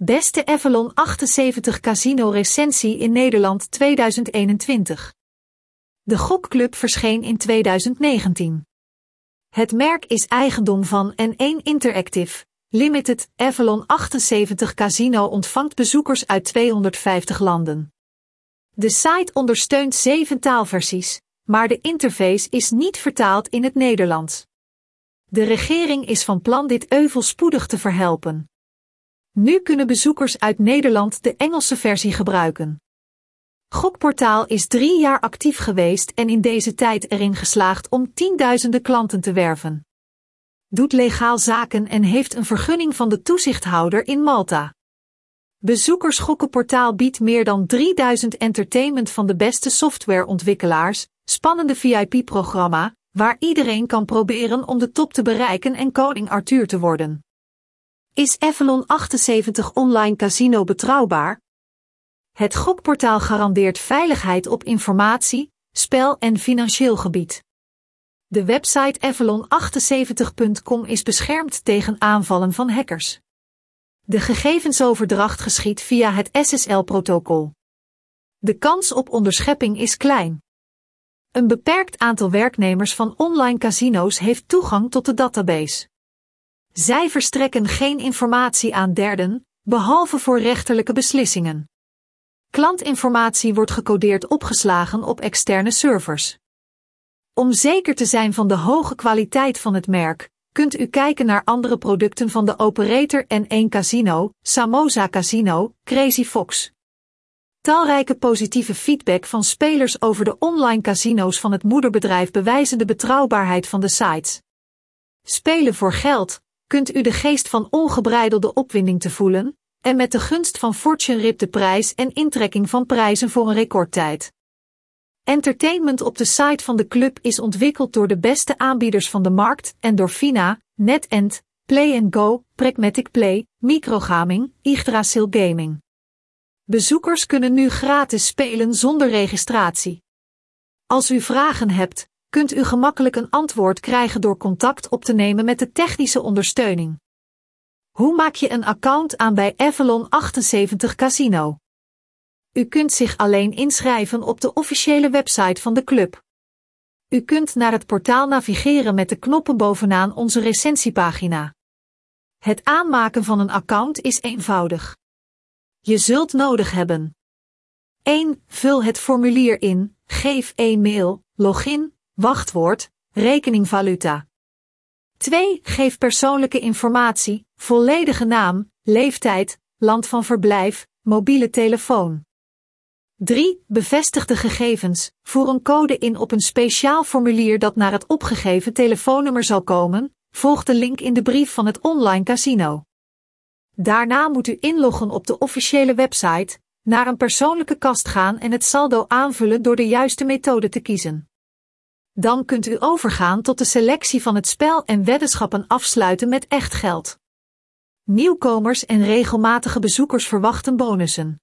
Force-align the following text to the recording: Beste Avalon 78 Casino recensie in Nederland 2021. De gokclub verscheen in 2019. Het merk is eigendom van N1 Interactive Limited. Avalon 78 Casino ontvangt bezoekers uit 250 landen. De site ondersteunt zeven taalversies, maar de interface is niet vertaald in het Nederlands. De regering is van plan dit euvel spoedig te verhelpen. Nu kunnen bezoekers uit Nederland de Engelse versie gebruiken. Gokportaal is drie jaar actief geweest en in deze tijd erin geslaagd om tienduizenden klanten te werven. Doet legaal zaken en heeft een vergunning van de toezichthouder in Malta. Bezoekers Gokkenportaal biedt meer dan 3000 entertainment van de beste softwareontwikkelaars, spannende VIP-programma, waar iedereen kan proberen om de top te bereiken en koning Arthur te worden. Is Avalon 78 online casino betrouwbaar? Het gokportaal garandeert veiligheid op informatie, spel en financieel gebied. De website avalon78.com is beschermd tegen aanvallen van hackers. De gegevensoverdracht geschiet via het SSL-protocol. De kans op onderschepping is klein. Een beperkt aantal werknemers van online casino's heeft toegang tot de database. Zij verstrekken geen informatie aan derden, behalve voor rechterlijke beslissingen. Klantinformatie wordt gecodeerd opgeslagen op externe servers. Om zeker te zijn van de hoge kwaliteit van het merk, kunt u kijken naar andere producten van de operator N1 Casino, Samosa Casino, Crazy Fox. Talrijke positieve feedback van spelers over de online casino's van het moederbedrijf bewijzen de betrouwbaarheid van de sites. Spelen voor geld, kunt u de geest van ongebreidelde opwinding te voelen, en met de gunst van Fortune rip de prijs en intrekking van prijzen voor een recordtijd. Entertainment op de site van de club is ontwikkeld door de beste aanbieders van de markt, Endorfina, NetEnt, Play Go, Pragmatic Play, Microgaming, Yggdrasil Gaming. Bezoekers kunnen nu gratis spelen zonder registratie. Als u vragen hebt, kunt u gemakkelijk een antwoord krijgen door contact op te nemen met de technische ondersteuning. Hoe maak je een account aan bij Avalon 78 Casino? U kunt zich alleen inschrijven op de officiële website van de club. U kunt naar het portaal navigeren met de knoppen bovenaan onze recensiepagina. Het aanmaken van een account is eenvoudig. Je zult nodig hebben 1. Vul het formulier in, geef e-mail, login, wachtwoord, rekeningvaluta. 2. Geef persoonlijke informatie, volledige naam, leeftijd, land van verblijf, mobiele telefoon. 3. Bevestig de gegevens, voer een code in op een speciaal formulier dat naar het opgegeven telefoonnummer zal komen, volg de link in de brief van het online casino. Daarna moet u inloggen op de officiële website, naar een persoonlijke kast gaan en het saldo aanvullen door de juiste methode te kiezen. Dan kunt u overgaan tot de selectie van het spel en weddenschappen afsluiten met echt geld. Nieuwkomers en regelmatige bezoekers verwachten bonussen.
Beste 0.00 0.46
Avalon 0.46 0.94
78 0.94 1.80
Casino 1.80 2.30
recensie 2.30 2.98
in 2.98 3.12
Nederland 3.12 3.70
2021. 3.70 5.14
De 6.02 6.18
gokclub 6.18 6.74
verscheen 6.74 7.22
in 7.22 7.36
2019. 7.36 8.66
Het 9.48 9.72
merk 9.72 10.04
is 10.04 10.26
eigendom 10.26 10.84
van 10.84 11.12
N1 11.22 11.62
Interactive 11.62 12.44
Limited. 12.68 13.28
Avalon 13.36 13.86
78 13.86 14.74
Casino 14.74 15.24
ontvangt 15.24 15.74
bezoekers 15.74 16.26
uit 16.26 16.44
250 16.44 17.38
landen. 17.38 17.92
De 18.74 18.88
site 18.88 19.30
ondersteunt 19.32 19.94
zeven 19.94 20.40
taalversies, 20.40 21.20
maar 21.42 21.68
de 21.68 21.80
interface 21.80 22.46
is 22.50 22.70
niet 22.70 22.98
vertaald 22.98 23.48
in 23.48 23.64
het 23.64 23.74
Nederlands. 23.74 24.46
De 25.24 25.42
regering 25.42 26.06
is 26.06 26.24
van 26.24 26.40
plan 26.40 26.66
dit 26.66 26.92
euvel 26.92 27.22
spoedig 27.22 27.66
te 27.66 27.78
verhelpen. 27.78 28.48
Nu 29.40 29.60
kunnen 29.60 29.86
bezoekers 29.86 30.38
uit 30.38 30.58
Nederland 30.58 31.22
de 31.22 31.36
Engelse 31.36 31.76
versie 31.76 32.12
gebruiken. 32.12 32.80
Gokportaal 33.68 34.46
is 34.46 34.66
drie 34.66 35.00
jaar 35.00 35.20
actief 35.20 35.58
geweest 35.58 36.10
en 36.14 36.28
in 36.28 36.40
deze 36.40 36.74
tijd 36.74 37.10
erin 37.10 37.34
geslaagd 37.34 37.88
om 37.88 38.14
tienduizenden 38.14 38.82
klanten 38.82 39.20
te 39.20 39.32
werven. 39.32 39.86
Doet 40.66 40.92
legaal 40.92 41.38
zaken 41.38 41.88
en 41.88 42.02
heeft 42.02 42.34
een 42.34 42.44
vergunning 42.44 42.96
van 42.96 43.08
de 43.08 43.22
toezichthouder 43.22 44.06
in 44.06 44.22
Malta. 44.22 44.74
Bezoekers 45.58 46.18
Gokkenportaal 46.18 46.94
biedt 46.94 47.20
meer 47.20 47.44
dan 47.44 47.66
3000 47.66 48.36
entertainment 48.36 49.10
van 49.10 49.26
de 49.26 49.36
beste 49.36 49.70
softwareontwikkelaars, 49.70 51.08
spannende 51.24 51.74
VIP-programma, 51.74 52.94
waar 53.10 53.36
iedereen 53.38 53.86
kan 53.86 54.04
proberen 54.04 54.68
om 54.68 54.78
de 54.78 54.90
top 54.90 55.12
te 55.12 55.22
bereiken 55.22 55.74
en 55.74 55.92
koning 55.92 56.28
Arthur 56.30 56.66
te 56.66 56.78
worden. 56.78 57.22
Is 58.18 58.38
Avalon 58.38 58.86
78 58.86 59.72
online 59.74 60.16
casino 60.16 60.64
betrouwbaar? 60.64 61.40
Het 62.32 62.54
gokportaal 62.54 63.20
garandeert 63.20 63.78
veiligheid 63.78 64.46
op 64.46 64.64
informatie, 64.64 65.52
spel 65.70 66.18
en 66.18 66.38
financieel 66.38 66.96
gebied. 66.96 67.44
De 68.26 68.44
website 68.44 69.14
avalon78.com 69.14 70.84
is 70.84 71.02
beschermd 71.02 71.64
tegen 71.64 72.00
aanvallen 72.00 72.52
van 72.52 72.70
hackers. 72.70 73.20
De 74.04 74.20
gegevensoverdracht 74.20 75.40
geschiet 75.40 75.80
via 75.80 76.12
het 76.12 76.28
SSL-protocol. 76.32 77.52
De 78.38 78.54
kans 78.54 78.92
op 78.92 79.08
onderschepping 79.08 79.78
is 79.78 79.96
klein. 79.96 80.42
Een 81.30 81.46
beperkt 81.46 81.98
aantal 81.98 82.30
werknemers 82.30 82.94
van 82.94 83.14
online 83.16 83.58
casino's 83.58 84.18
heeft 84.18 84.48
toegang 84.48 84.90
tot 84.90 85.04
de 85.04 85.14
database. 85.14 85.88
Zij 86.72 87.10
verstrekken 87.10 87.68
geen 87.68 87.98
informatie 87.98 88.74
aan 88.74 88.92
derden, 88.94 89.46
behalve 89.62 90.18
voor 90.18 90.40
rechterlijke 90.40 90.92
beslissingen. 90.92 91.68
Klantinformatie 92.50 93.54
wordt 93.54 93.70
gecodeerd 93.70 94.26
opgeslagen 94.26 95.02
op 95.02 95.20
externe 95.20 95.70
servers. 95.70 96.38
Om 97.34 97.52
zeker 97.52 97.94
te 97.94 98.04
zijn 98.04 98.34
van 98.34 98.48
de 98.48 98.56
hoge 98.56 98.94
kwaliteit 98.94 99.60
van 99.60 99.74
het 99.74 99.86
merk, 99.86 100.30
kunt 100.52 100.78
u 100.78 100.86
kijken 100.86 101.26
naar 101.26 101.42
andere 101.44 101.78
producten 101.78 102.30
van 102.30 102.44
de 102.44 102.58
operator 102.58 103.24
N1 103.24 103.68
Casino, 103.68 104.32
Samosa 104.42 105.08
Casino, 105.08 105.74
Crazy 105.84 106.24
Fox. 106.24 106.72
Talrijke 107.60 108.14
positieve 108.14 108.74
feedback 108.74 109.26
van 109.26 109.44
spelers 109.44 110.02
over 110.02 110.24
de 110.24 110.38
online 110.38 110.80
casino's 110.80 111.40
van 111.40 111.52
het 111.52 111.62
moederbedrijf 111.62 112.30
bewijzen 112.30 112.78
de 112.78 112.84
betrouwbaarheid 112.84 113.68
van 113.68 113.80
de 113.80 113.88
sites. 113.88 114.42
Spelen 115.22 115.74
voor 115.74 115.92
geld, 115.92 116.40
kunt 116.68 116.94
u 116.94 117.02
de 117.02 117.12
geest 117.12 117.48
van 117.48 117.66
ongebreidelde 117.70 118.52
opwinding 118.52 119.00
te 119.00 119.10
voelen, 119.10 119.58
en 119.80 119.96
met 119.96 120.12
de 120.12 120.20
gunst 120.20 120.58
van 120.58 120.74
Fortune 120.74 121.20
rip 121.20 121.38
de 121.38 121.46
prijs 121.46 121.94
en 121.94 122.12
intrekking 122.12 122.70
van 122.70 122.86
prijzen 122.86 123.30
voor 123.30 123.48
een 123.48 123.54
recordtijd. 123.54 124.32
Entertainment 125.24 126.00
op 126.00 126.18
de 126.18 126.24
site 126.24 126.64
van 126.64 126.76
de 126.76 126.86
club 126.86 127.18
is 127.22 127.38
ontwikkeld 127.38 127.92
door 127.92 128.08
de 128.08 128.18
beste 128.18 128.58
aanbieders 128.58 129.10
van 129.10 129.22
de 129.22 129.30
markt, 129.30 129.74
Endorfina, 129.80 130.60
NetEnt, 130.74 131.42
Play 131.64 132.06
Go, 132.10 132.44
Pragmatic 132.54 133.10
Play, 133.10 133.46
Microgaming, 133.56 134.52
Yggdrasil 134.62 135.26
Gaming. 135.30 135.82
Bezoekers 136.64 137.26
kunnen 137.26 137.52
nu 137.52 137.68
gratis 137.68 138.26
spelen 138.26 138.74
zonder 138.74 139.08
registratie. 139.08 140.02
Als 140.86 141.10
u 141.10 141.20
vragen 141.20 141.70
hebt, 141.70 142.08
kunt 142.28 142.54
u 142.54 142.64
gemakkelijk 142.64 143.16
een 143.16 143.30
antwoord 143.30 143.80
krijgen 143.80 144.20
door 144.20 144.36
contact 144.36 144.88
op 144.88 145.04
te 145.04 145.12
nemen 145.12 145.44
met 145.44 145.58
de 145.58 145.72
technische 145.72 146.22
ondersteuning. 146.22 147.00
Hoe 147.90 148.14
maak 148.14 148.34
je 148.34 148.50
een 148.50 148.64
account 148.64 149.16
aan 149.16 149.34
bij 149.34 149.54
Avalon 149.56 150.08
78 150.08 150.94
Casino? 150.94 151.58
U 152.52 152.64
kunt 152.64 152.92
zich 152.92 153.16
alleen 153.16 153.52
inschrijven 153.52 154.22
op 154.22 154.40
de 154.40 154.52
officiële 154.52 155.10
website 155.10 155.60
van 155.60 155.74
de 155.74 155.84
club. 155.84 156.22
U 157.08 157.20
kunt 157.20 157.54
naar 157.54 157.72
het 157.72 157.86
portaal 157.86 158.26
navigeren 158.26 158.94
met 158.94 159.08
de 159.08 159.16
knoppen 159.16 159.56
bovenaan 159.56 160.14
onze 160.14 160.40
recensiepagina. 160.40 161.54
Het 162.38 162.64
aanmaken 162.64 163.24
van 163.24 163.40
een 163.40 163.50
account 163.50 164.00
is 164.00 164.20
eenvoudig. 164.20 164.96
Je 165.80 165.98
zult 165.98 166.32
nodig 166.32 166.70
hebben 166.70 167.16
1. 168.02 168.42
Vul 168.46 168.84
het 168.84 168.98
formulier 168.98 169.62
in, 169.62 169.96
geef 170.06 170.52
e-mail, 170.56 171.24
login, 171.34 171.97
wachtwoord, 172.20 172.90
rekeningvaluta. 173.12 174.26
2. 175.16 175.60
Geef 175.62 175.98
persoonlijke 175.98 176.58
informatie, 176.58 177.46
volledige 177.56 178.24
naam, 178.24 178.70
leeftijd, 178.82 179.58
land 179.76 180.06
van 180.06 180.24
verblijf, 180.24 180.86
mobiele 181.00 181.50
telefoon. 181.50 182.24
3. 183.16 183.64
Bevestig 183.66 184.24
de 184.24 184.36
gegevens, 184.36 185.12
voer 185.22 185.48
een 185.48 185.62
code 185.62 185.98
in 185.98 186.16
op 186.16 186.32
een 186.32 186.40
speciaal 186.40 187.04
formulier 187.04 187.58
dat 187.58 187.76
naar 187.76 187.92
het 187.92 188.06
opgegeven 188.06 188.72
telefoonnummer 188.72 189.44
zal 189.44 189.62
komen, 189.62 190.14
volg 190.30 190.62
de 190.62 190.74
link 190.74 191.00
in 191.00 191.12
de 191.12 191.22
brief 191.22 191.52
van 191.52 191.66
het 191.66 191.80
online 191.80 192.24
casino. 192.24 192.82
Daarna 193.74 194.28
moet 194.28 194.48
u 194.48 194.56
inloggen 194.60 195.10
op 195.10 195.26
de 195.26 195.38
officiële 195.38 195.94
website, 195.94 196.58
naar 196.82 197.06
een 197.06 197.16
persoonlijke 197.16 197.74
kast 197.74 198.08
gaan 198.08 198.38
en 198.38 198.52
het 198.52 198.64
saldo 198.64 199.04
aanvullen 199.08 199.62
door 199.62 199.76
de 199.76 199.88
juiste 199.88 200.24
methode 200.24 200.68
te 200.68 200.80
kiezen. 200.80 201.27
Dan 202.20 202.44
kunt 202.44 202.66
u 202.66 202.76
overgaan 202.78 203.42
tot 203.42 203.58
de 203.58 203.64
selectie 203.64 204.22
van 204.22 204.34
het 204.34 204.46
spel 204.48 204.84
en 204.84 205.04
weddenschappen 205.04 205.64
afsluiten 205.66 206.28
met 206.28 206.46
echt 206.48 206.74
geld. 206.74 207.18
Nieuwkomers 208.02 208.86
en 208.86 209.04
regelmatige 209.04 209.80
bezoekers 209.80 210.28
verwachten 210.28 210.76
bonussen. 210.76 211.40